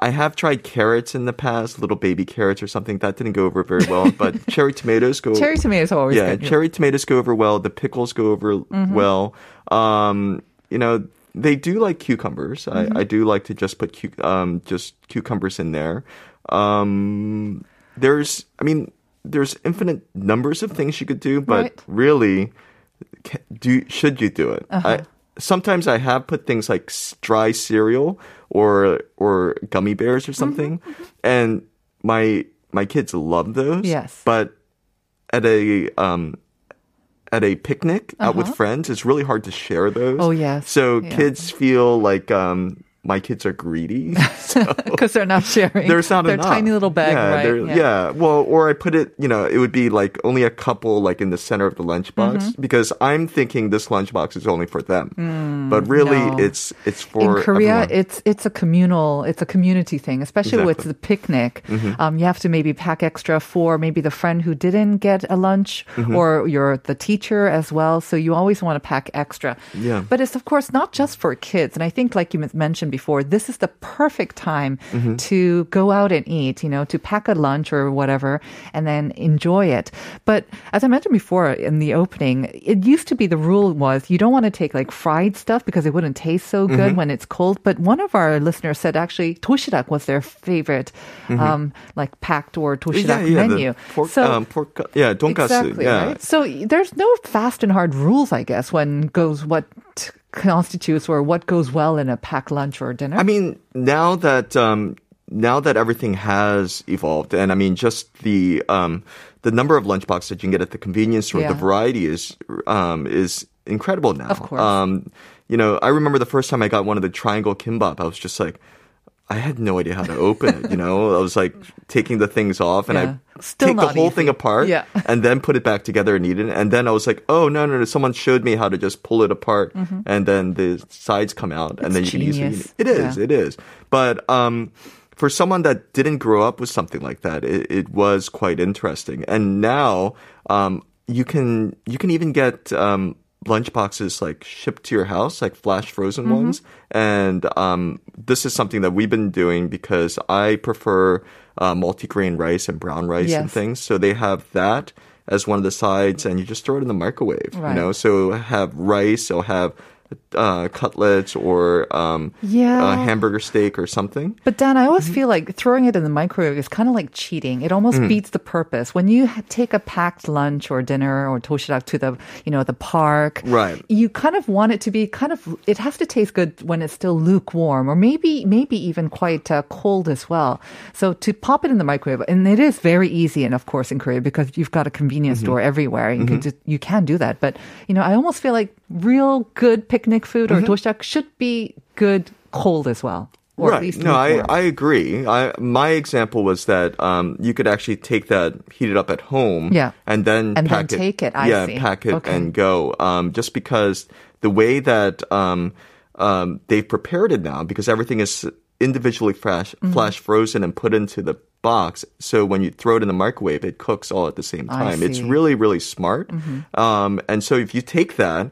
I 0.00 0.08
have 0.10 0.36
tried 0.36 0.64
carrots 0.64 1.14
in 1.14 1.26
the 1.26 1.32
past, 1.32 1.78
little 1.78 1.96
baby 1.96 2.24
carrots 2.24 2.62
or 2.62 2.66
something. 2.66 2.98
That 2.98 3.16
didn't 3.16 3.34
go 3.34 3.44
over 3.44 3.62
very 3.62 3.84
well. 3.86 4.10
But 4.18 4.46
cherry 4.46 4.72
tomatoes 4.72 5.20
go. 5.20 5.34
cherry 5.34 5.58
tomatoes 5.58 5.92
always 5.92 6.16
yeah, 6.16 6.30
good. 6.30 6.40
Mm-hmm. 6.40 6.48
cherry 6.48 6.68
tomatoes 6.68 7.04
go 7.04 7.18
over 7.18 7.34
well. 7.34 7.58
The 7.58 7.70
pickles 7.70 8.12
go 8.12 8.30
over 8.32 8.58
well. 8.70 9.34
Um, 9.70 10.42
you 10.70 10.78
know, 10.78 11.06
they 11.34 11.56
do 11.56 11.78
like 11.78 11.98
cucumbers. 11.98 12.64
Mm-hmm. 12.66 12.96
I, 12.96 13.00
I 13.00 13.04
do 13.04 13.24
like 13.24 13.44
to 13.44 13.54
just 13.54 13.78
put 13.78 13.96
cu- 13.98 14.22
um, 14.22 14.62
just 14.64 14.94
cucumbers 15.08 15.58
in 15.58 15.72
there. 15.72 16.04
Um, 16.48 17.64
there's, 17.96 18.46
I 18.58 18.64
mean, 18.64 18.90
there's 19.24 19.56
infinite 19.64 20.02
numbers 20.14 20.62
of 20.62 20.72
things 20.72 21.00
you 21.00 21.06
could 21.06 21.20
do, 21.20 21.40
but 21.40 21.62
Right. 21.62 21.80
really, 21.86 22.52
do 23.52 23.88
should 23.88 24.20
you 24.20 24.30
do 24.30 24.50
it? 24.50 24.66
Uh-huh. 24.70 24.88
I, 24.88 25.00
sometimes 25.38 25.86
I 25.86 25.98
have 25.98 26.26
put 26.26 26.46
things 26.46 26.68
like 26.68 26.90
dry 27.20 27.52
cereal 27.52 28.18
or 28.50 29.00
or 29.16 29.56
gummy 29.70 29.94
bears 29.94 30.28
or 30.28 30.32
something, 30.32 30.78
Mm-hmm. 30.78 31.02
and 31.24 31.62
my 32.02 32.44
my 32.72 32.84
kids 32.84 33.14
love 33.14 33.54
those. 33.54 33.84
Yes. 33.84 34.22
but 34.24 34.56
at 35.32 35.44
a 35.46 35.88
um 35.96 36.34
at 37.32 37.42
a 37.44 37.54
picnic 37.56 38.14
out 38.20 38.34
with 38.36 38.48
friends, 38.54 38.90
it's 38.90 39.04
really 39.06 39.24
hard 39.24 39.44
to 39.44 39.50
share 39.50 39.90
those. 39.90 40.18
Uh-huh. 40.18 40.28
Oh, 40.28 40.30
yes. 40.32 40.68
So 40.68 41.00
Yeah. 41.00 41.16
kids 41.16 41.50
feel 41.50 41.98
like 42.00 42.30
um 42.30 42.84
my 43.04 43.18
kids 43.20 43.44
are 43.46 43.52
greedy. 43.52 44.14
Because 44.84 45.14
they're 45.14 45.24
not 45.24 45.44
sharing. 45.44 45.88
There's 45.88 46.10
not 46.10 46.24
Their 46.26 46.34
enough. 46.34 46.44
tiny 46.46 46.72
little 46.72 46.90
bag, 46.90 47.12
yeah, 47.14 47.30
right? 47.34 47.42
they're- 47.42 47.66
Yeah. 47.66 48.10
Well, 48.10 48.44
or 48.46 48.68
I 48.68 48.74
put 48.74 48.94
it, 48.94 49.14
you 49.18 49.26
know, 49.26 49.46
it 49.46 49.56
would 49.56 49.72
be 49.72 49.88
like 49.88 50.18
only 50.24 50.42
a 50.44 50.50
couple 50.50 51.00
like 51.00 51.22
in 51.22 51.30
the 51.30 51.38
center 51.38 51.64
of 51.66 51.74
the 51.76 51.82
lunchbox 51.82 52.36
Mm-hmm. 52.36 52.60
because 52.60 52.92
I'm 53.00 53.26
thinking 53.26 53.70
this 53.70 53.88
lunchbox 53.88 54.36
is 54.36 54.46
only 54.46 54.66
for 54.66 54.82
them. 54.82 55.08
but 55.70 55.88
really 55.88 56.12
Mm, 56.20 56.36
no. 56.36 56.44
it's 56.44 56.74
it's 56.84 57.00
for 57.02 57.38
in 57.38 57.42
Korea, 57.42 57.88
everyone. 57.88 57.98
it's 58.00 58.20
it's 58.26 58.44
a 58.44 58.50
communal, 58.50 59.24
it's 59.24 59.40
a 59.40 59.46
community 59.46 59.96
thing, 59.96 60.20
especially 60.20 60.62
with 60.64 60.84
the 60.84 60.92
picnic. 60.94 61.62
Mm-hmm. 61.68 61.96
Um, 61.98 62.18
you 62.18 62.26
have 62.26 62.38
to 62.40 62.48
maybe 62.50 62.74
pack 62.74 63.02
extra 63.02 63.40
for 63.40 63.78
maybe 63.78 64.02
the 64.02 64.10
friend 64.12 64.42
who 64.42 64.54
didn't 64.54 64.98
get 64.98 65.24
a 65.30 65.36
lunch, 65.36 65.86
Mm-hmm. 65.96 66.14
or 66.14 66.46
you're 66.46 66.76
the 66.84 66.94
teacher 66.94 67.48
as 67.48 67.72
well. 67.72 68.00
So 68.02 68.16
you 68.16 68.34
always 68.34 68.62
want 68.62 68.76
to 68.76 68.84
pack 68.86 69.08
extra. 69.14 69.56
Yeah. 69.72 70.04
But 70.06 70.20
it's 70.20 70.36
of 70.36 70.44
course 70.44 70.70
not 70.72 70.92
just 70.92 71.16
for 71.16 71.34
kids, 71.34 71.72
and 71.74 71.82
I 71.82 71.88
think 71.90 72.14
like 72.14 72.34
you 72.36 72.48
mentioned 72.52 72.91
before, 72.92 73.24
this 73.24 73.48
is 73.48 73.56
the 73.58 73.68
perfect 73.80 74.36
time 74.36 74.78
Mm-hmm. 74.92 75.16
to 75.32 75.64
go 75.72 75.90
out 75.90 76.12
and 76.12 76.22
eat. 76.28 76.62
You 76.62 76.68
know, 76.70 76.84
to 76.92 76.98
pack 76.98 77.26
a 77.26 77.34
lunch 77.34 77.72
or 77.72 77.90
whatever, 77.90 78.40
and 78.72 78.86
then 78.86 79.10
enjoy 79.16 79.66
it. 79.66 79.90
But 80.24 80.44
as 80.72 80.84
I 80.84 80.88
mentioned 80.88 81.12
before 81.12 81.50
in 81.50 81.80
the 81.80 81.94
opening, 81.94 82.44
it 82.54 82.84
used 82.86 83.08
to 83.08 83.16
be 83.16 83.26
the 83.26 83.36
rule 83.40 83.72
was 83.72 84.10
you 84.12 84.18
don't 84.18 84.30
want 84.30 84.44
to 84.44 84.50
take 84.52 84.74
like 84.74 84.92
fried 84.92 85.34
stuff 85.36 85.64
because 85.64 85.86
it 85.86 85.92
wouldn't 85.94 86.14
taste 86.16 86.46
so 86.46 86.68
Mm-hmm. 86.68 86.76
good 86.76 86.92
when 86.96 87.10
it's 87.10 87.26
cold. 87.26 87.58
But 87.64 87.80
one 87.80 87.98
of 87.98 88.14
our 88.14 88.38
listeners 88.38 88.78
said 88.78 88.94
actually 88.96 89.34
toshirak 89.42 89.88
was 89.88 90.04
their 90.06 90.20
favorite, 90.20 90.92
um, 91.28 91.72
like 91.96 92.12
packed 92.20 92.54
or 92.60 92.76
toshirak 92.76 93.24
Mm-hmm. 93.24 93.32
yeah, 93.32 93.42
yeah, 93.42 93.48
menu. 93.48 93.74
Pork, 93.96 94.10
so 94.10 94.22
um, 94.30 94.44
pork, 94.46 94.78
yeah, 94.94 95.14
donkasu. 95.16 95.40
exactly, 95.48 95.84
yeah. 95.84 96.06
right? 96.06 96.22
So 96.22 96.44
there's 96.46 96.94
no 96.96 97.08
fast 97.24 97.62
and 97.64 97.72
hard 97.72 97.94
rules, 97.96 98.30
I 98.32 98.42
guess, 98.44 98.70
when 98.72 99.08
goes 99.10 99.44
what 99.44 99.64
constitutes 100.32 101.08
or 101.08 101.22
what 101.22 101.46
goes 101.46 101.70
well 101.72 101.96
in 101.98 102.08
a 102.08 102.16
packed 102.16 102.50
lunch 102.50 102.80
or 102.82 102.92
dinner. 102.92 103.16
I 103.16 103.22
mean, 103.22 103.58
now 103.74 104.16
that 104.16 104.56
um, 104.56 104.96
now 105.30 105.60
that 105.60 105.76
everything 105.76 106.14
has 106.14 106.82
evolved, 106.88 107.32
and 107.34 107.52
I 107.52 107.54
mean, 107.54 107.76
just 107.76 108.12
the 108.18 108.62
um, 108.68 109.04
the 109.42 109.50
number 109.50 109.76
of 109.76 109.84
lunchboxes 109.84 110.28
that 110.28 110.42
you 110.42 110.48
can 110.48 110.50
get 110.50 110.60
at 110.62 110.70
the 110.70 110.78
convenience 110.78 111.26
store, 111.28 111.42
Yeah. 111.42 111.48
the 111.48 111.54
variety 111.54 112.06
is 112.06 112.36
um, 112.66 113.06
is 113.06 113.46
incredible 113.66 114.14
now. 114.14 114.28
Of 114.28 114.40
course. 114.40 114.60
Um, 114.60 115.10
you 115.48 115.56
know, 115.56 115.78
I 115.82 115.88
remember 115.88 116.18
the 116.18 116.26
first 116.26 116.50
time 116.50 116.62
I 116.62 116.68
got 116.68 116.84
one 116.84 116.96
of 116.96 117.02
the 117.02 117.10
triangle 117.10 117.54
kimbap, 117.54 118.00
I 118.00 118.04
was 118.04 118.18
just 118.18 118.38
like. 118.40 118.58
I 119.32 119.36
had 119.40 119.58
no 119.58 119.78
idea 119.80 119.94
how 119.94 120.04
to 120.04 120.16
open 120.28 120.48
it. 120.64 120.70
You 120.70 120.76
know, 120.76 121.16
I 121.16 121.20
was 121.20 121.34
like 121.36 121.54
taking 121.88 122.18
the 122.18 122.28
things 122.28 122.60
off, 122.60 122.88
and 122.88 122.98
Yeah. 122.98 123.14
I 123.14 123.40
Still 123.40 123.68
take 123.68 123.76
the 123.78 123.88
whole 123.96 124.06
easy. 124.06 124.14
thing 124.14 124.28
apart, 124.28 124.68
Yeah. 124.68 124.84
and 125.06 125.22
then 125.26 125.40
put 125.40 125.56
it 125.56 125.64
back 125.64 125.82
together 125.84 126.14
and 126.14 126.24
eat 126.26 126.38
it. 126.38 126.48
And 126.50 126.70
then 126.70 126.86
I 126.86 126.92
was 126.92 127.06
like, 127.10 127.24
oh 127.28 127.48
no, 127.48 127.66
no, 127.66 127.78
no! 127.78 127.84
Someone 127.84 128.12
showed 128.12 128.44
me 128.44 128.54
how 128.56 128.68
to 128.68 128.76
just 128.78 129.02
pull 129.02 129.22
it 129.26 129.30
apart, 129.32 129.72
and 130.06 130.26
then 130.26 130.54
the 130.54 130.78
sides 130.90 131.32
come 131.34 131.50
out, 131.50 131.80
and 131.82 131.94
then 131.94 132.04
you 132.04 132.10
can 132.10 132.22
easily 132.22 132.48
eat 132.54 132.66
Mm-hmm. 132.68 132.82
it. 132.82 132.86
It 132.86 132.88
is, 132.88 133.16
Yeah. 133.16 133.24
it 133.24 133.30
is. 133.32 133.56
But 133.90 134.14
um, 134.30 134.70
for 135.16 135.28
someone 135.30 135.62
that 135.62 135.92
didn't 135.92 136.18
grow 136.18 136.42
up 136.46 136.60
with 136.60 136.68
something 136.70 137.00
like 137.00 137.20
that, 137.22 137.42
it, 137.44 137.66
it 137.70 137.88
was 137.90 138.28
quite 138.28 138.60
interesting. 138.60 139.24
And 139.26 139.60
now 139.60 140.14
um, 140.50 140.82
you 141.08 141.24
can 141.24 141.74
you 141.86 141.98
can 141.98 142.10
even 142.10 142.32
get 142.32 142.72
um, 142.72 143.16
lunch 143.46 143.72
boxes 143.72 144.22
like 144.22 144.44
shipped 144.44 144.84
to 144.84 144.94
your 144.94 145.06
house, 145.06 145.42
like 145.42 145.54
flash 145.56 145.90
frozen 145.90 146.24
Mm-hmm. 146.26 146.34
ones. 146.34 146.62
And 146.90 147.46
um, 147.58 148.00
this 148.16 148.44
is 148.46 148.52
something 148.54 148.82
that 148.82 148.92
we've 148.92 149.10
been 149.10 149.30
doing 149.30 149.68
because 149.68 150.18
I 150.28 150.56
prefer 150.56 151.22
uh, 151.58 151.74
multigrain 151.74 152.38
rice 152.38 152.68
and 152.68 152.78
brown 152.78 153.06
rice 153.06 153.30
and 153.42 153.50
things. 153.50 153.80
So 153.80 153.98
they 153.98 154.14
have 154.14 154.50
that 154.52 154.92
as 155.28 155.46
one 155.46 155.56
of 155.58 155.62
the 155.64 155.70
sides, 155.70 156.26
and 156.26 156.40
you 156.40 156.44
just 156.44 156.64
throw 156.64 156.76
it 156.78 156.82
in 156.82 156.88
the 156.88 156.94
microwave. 156.94 157.50
Right. 157.54 157.70
You 157.70 157.80
know, 157.80 157.92
so 157.92 158.32
have 158.32 158.74
rice, 158.74 159.30
or 159.30 159.44
have 159.44 159.72
uh, 160.34 160.68
cutlets 160.68 161.34
or 161.36 161.86
um, 161.94 162.32
Yeah. 162.42 162.92
a 162.92 162.96
hamburger 162.96 163.40
steak 163.40 163.78
or 163.78 163.86
something. 163.86 164.38
But 164.44 164.56
Dan, 164.58 164.76
I 164.76 164.80
Mm-hmm. 164.82 164.88
always 164.88 165.08
feel 165.08 165.28
like 165.28 165.54
throwing 165.56 165.84
it 165.86 165.94
in 165.96 166.02
the 166.02 166.08
microwave 166.10 166.58
is 166.58 166.68
kind 166.68 166.88
of 166.88 166.94
like 166.94 167.10
cheating. 167.12 167.62
It 167.62 167.72
almost 167.72 167.98
Mm. 168.00 168.08
beats 168.08 168.30
the 168.30 168.38
purpose. 168.38 168.94
When 168.94 169.08
you 169.08 169.28
take 169.48 169.72
a 169.74 169.78
packed 169.78 170.28
lunch 170.28 170.70
or 170.70 170.82
dinner 170.82 171.28
or 171.28 171.40
toshirak 171.40 171.84
to 171.86 171.98
the, 171.98 172.16
you 172.44 172.50
know, 172.52 172.64
the 172.64 172.72
park, 172.74 173.42
Right. 173.44 173.82
You 173.88 174.08
kind 174.08 174.36
of 174.36 174.48
want 174.48 174.72
it 174.72 174.80
to 174.82 174.90
be 174.90 175.06
kind 175.06 175.32
of. 175.32 175.56
It 175.66 175.78
has 175.78 175.96
to 175.98 176.06
taste 176.06 176.34
good 176.34 176.60
when 176.62 176.82
it's 176.82 176.92
still 176.92 177.18
lukewarm, 177.18 177.88
or 177.90 177.94
maybe 177.96 178.44
maybe 178.44 178.76
even 178.76 179.08
quite 179.08 179.50
uh, 179.50 179.62
cold 179.68 180.08
as 180.08 180.28
well. 180.30 180.60
So 180.92 181.12
to 181.14 181.32
pop 181.32 181.64
it 181.64 181.70
in 181.70 181.78
the 181.78 181.84
microwave, 181.84 182.22
and 182.28 182.46
it 182.48 182.58
is 182.58 182.78
very 182.80 183.08
easy, 183.08 183.44
and 183.44 183.54
of 183.54 183.66
course 183.66 183.90
in 183.92 183.98
Korea 183.98 184.20
because 184.20 184.56
you've 184.56 184.70
got 184.70 184.86
a 184.86 184.90
convenience 184.90 185.38
Mm-hmm. 185.38 185.46
store 185.46 185.60
everywhere, 185.60 186.12
you 186.12 186.26
can 186.26 186.40
just, 186.40 186.56
you 186.66 186.78
can 186.78 187.04
do 187.04 187.16
that. 187.18 187.40
But 187.40 187.56
you 187.88 187.94
know, 187.94 188.02
I 188.02 188.14
almost 188.14 188.40
feel 188.40 188.52
like 188.52 188.74
real 188.92 189.40
good 189.54 189.88
picnic 189.88 190.26
food 190.26 190.50
or 190.52 190.60
toshirak 190.60 191.02
should 191.02 191.26
be 191.38 191.74
good 191.96 192.30
cold 192.52 192.86
as 192.88 193.02
well. 193.02 193.30
Or 193.58 193.70
right. 193.70 193.76
at 193.76 193.82
least 193.82 194.00
no, 194.02 194.14
I. 194.14 194.42
I 194.48 194.60
agree. 194.60 195.26
I, 195.26 195.52
my 195.60 195.90
example 195.90 196.42
was 196.42 196.64
that 196.66 196.98
um, 196.98 197.36
you 197.38 197.52
could 197.52 197.68
actually 197.68 197.96
take 197.96 198.28
that, 198.28 198.54
heat 198.72 198.88
it 198.90 198.96
up 198.96 199.10
at 199.10 199.20
home, 199.20 199.72
Yeah. 199.72 199.92
and 200.06 200.24
then 200.24 200.54
And 200.56 200.66
then 200.66 200.84
it. 200.84 200.88
take 200.88 201.22
it. 201.22 201.36
I 201.36 201.48
yeah, 201.48 201.66
see. 201.66 201.78
pack 201.78 202.06
it 202.06 202.14
Okay. 202.14 202.34
and 202.34 202.52
go. 202.54 202.94
Um, 202.98 203.32
just 203.32 203.52
because 203.52 204.08
the 204.40 204.48
way 204.50 204.80
that 204.80 205.22
um, 205.30 205.74
um, 206.16 206.60
they've 206.68 206.88
prepared 206.88 207.30
it 207.30 207.42
now, 207.42 207.62
because 207.62 207.88
everything 207.88 208.20
is 208.20 208.48
individually 208.80 209.34
flash 209.34 209.74
Mm-hmm. 209.76 209.92
flash 209.92 210.18
frozen 210.18 210.64
and 210.64 210.74
put 210.74 210.94
into 210.94 211.20
the 211.22 211.36
box. 211.60 212.04
So 212.18 212.44
when 212.44 212.62
you 212.62 212.70
throw 212.72 212.96
it 212.96 213.02
in 213.02 213.08
the 213.08 213.14
microwave, 213.14 213.64
it 213.64 213.76
cooks 213.78 214.10
all 214.10 214.26
at 214.26 214.34
the 214.36 214.42
same 214.42 214.66
time. 214.66 215.02
It's. 215.02 215.18
Mm-hmm. 215.18 215.28
really 215.28 215.54
really 215.54 215.78
smart. 215.80 216.30
Um, 216.74 217.20
and 217.28 217.44
so 217.44 217.54
if 217.54 217.74
you 217.74 217.82
take 217.82 218.16
that. 218.16 218.50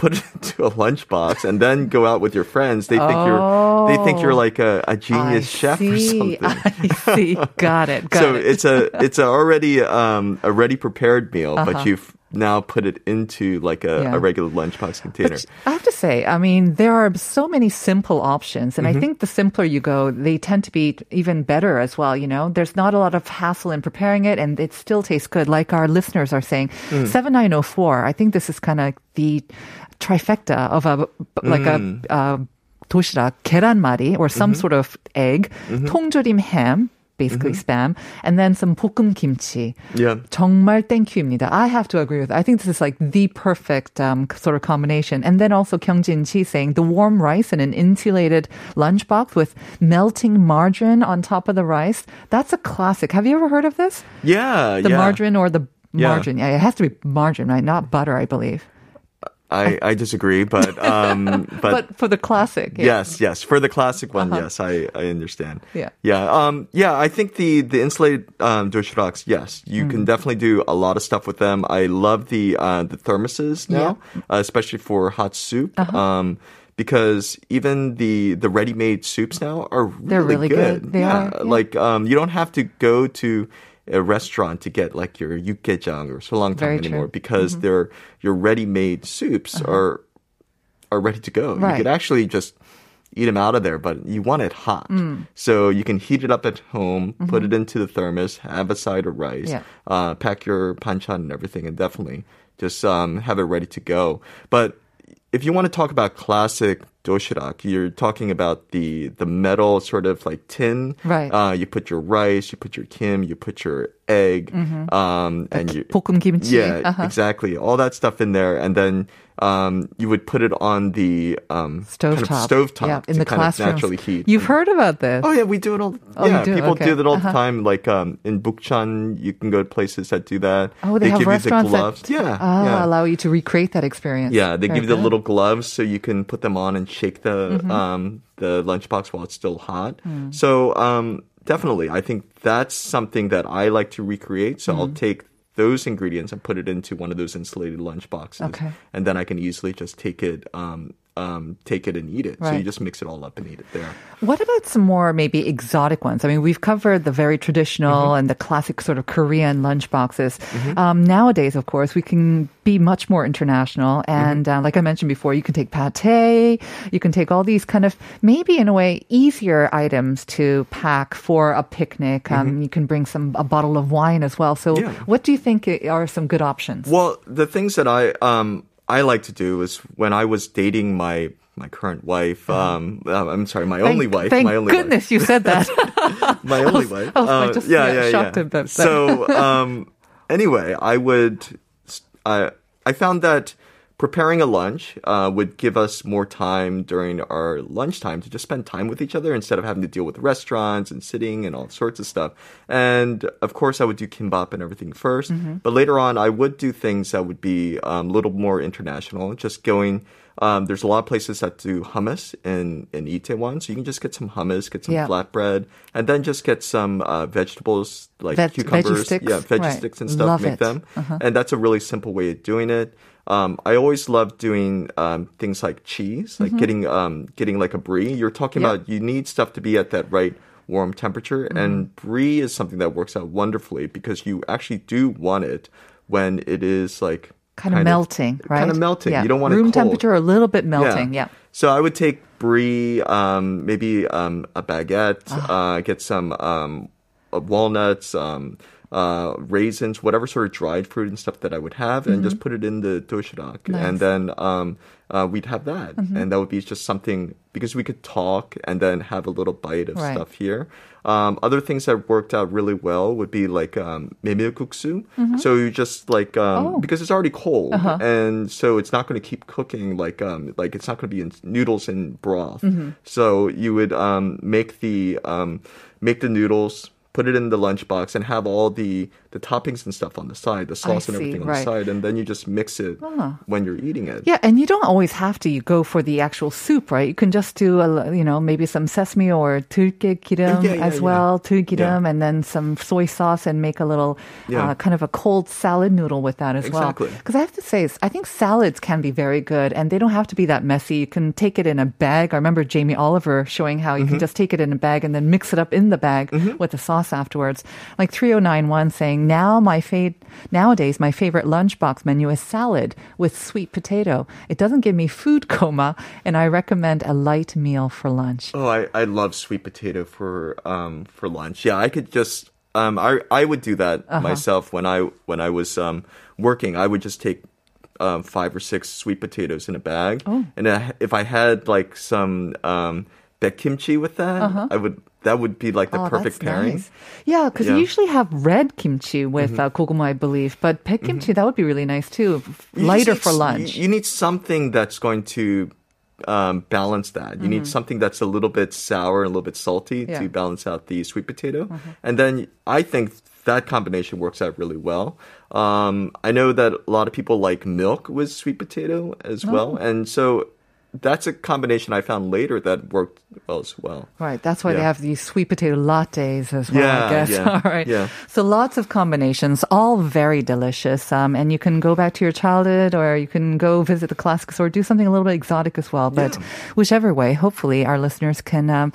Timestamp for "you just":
152.52-152.80, 265.54-266.10, 282.16-282.48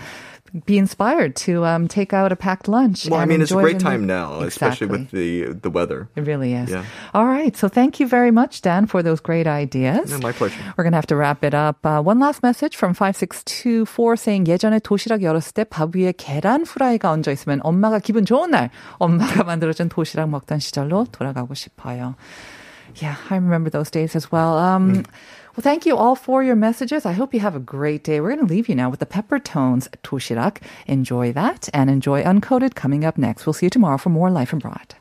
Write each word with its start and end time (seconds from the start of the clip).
be 0.66 0.78
inspired 0.78 1.37
to 1.46 1.64
um, 1.64 1.87
take 1.88 2.12
out 2.12 2.33
a 2.33 2.37
packed 2.37 2.66
lunch. 2.68 3.06
Well, 3.09 3.20
I 3.20 3.22
and 3.24 3.30
mean, 3.30 3.42
it's 3.42 3.50
a 3.50 3.54
enjoy 3.54 3.62
great 3.62 3.76
it 3.76 3.83
in 3.83 3.85
the- 3.85 3.90
time 3.90 4.06
now, 4.06 4.40
especially 4.40 4.87
with 4.88 5.00
Exactly. 5.12 5.44
the 5.46 5.54
the 5.54 5.70
weather. 5.70 6.09
It 6.16 6.22
really 6.26 6.54
is. 6.54 6.70
Yeah. 6.70 6.85
All 7.14 7.26
right. 7.26 7.56
So 7.56 7.68
thank 7.68 8.00
you 8.00 8.06
very 8.09 8.30
much, 8.30 8.62
Dan, 8.62 8.87
for 8.87 9.02
those 9.02 9.20
great 9.20 9.46
ideas. 9.46 10.11
Yeah, 10.11 10.18
my 10.18 10.33
pleasure. 10.33 10.59
We're 10.76 10.85
going 10.85 10.92
to 10.92 10.98
have 10.98 11.06
to 11.12 11.16
wrap 11.16 11.44
it 11.44 11.54
up. 11.54 11.85
Uh, 11.85 12.02
one 12.02 12.18
last 12.18 12.42
message 12.42 12.76
from 12.76 12.94
5624 12.94 14.16
saying 14.16 14.46
예전에 14.46 14.80
도시락 14.80 15.22
열었을 15.22 15.52
때 15.54 15.64
밥 15.64 15.94
위에 15.94 16.12
계란 16.16 16.64
후라이가 16.66 17.11
얹어 17.11 17.30
있으면 17.33 17.61
엄마가 17.62 17.98
기분 18.00 18.24
좋은 18.24 18.50
날 18.50 18.70
엄마가 18.98 19.44
만들어준 19.44 19.88
도시락 19.88 20.30
먹던 20.30 20.59
시절로 20.59 21.06
돌아가고 21.12 21.54
싶어요. 21.54 22.14
Yeah, 23.00 23.16
I 23.30 23.37
remember 23.37 23.70
those 23.70 23.90
days 23.90 24.16
as 24.16 24.33
well. 24.33 24.59
Um, 24.59 25.04
Well, 25.55 25.61
thank 25.61 25.85
you 25.85 25.95
all 25.95 26.15
for 26.17 26.43
your 26.43 26.57
messages. 26.57 27.05
I 27.05 27.13
hope 27.13 27.33
you 27.33 27.39
have 27.39 27.55
a 27.55 27.61
great 27.61 28.03
day. 28.03 28.19
We're 28.19 28.35
going 28.35 28.45
to 28.45 28.53
leave 28.53 28.67
you 28.67 28.75
now 28.75 28.89
with 28.89 28.99
the 28.99 29.05
Peppertones 29.05 29.87
Toshirak. 30.03 30.57
Enjoy 30.85 31.31
that 31.31 31.69
and 31.73 31.89
enjoy 31.89 32.23
Uncoded 32.23 32.75
coming 32.75 33.05
up 33.05 33.17
next. 33.17 33.45
We'll 33.45 33.53
see 33.53 33.67
you 33.67 33.69
tomorrow 33.69 33.97
for 33.97 34.09
more 34.09 34.29
Life 34.29 34.51
Abroad. 34.51 34.95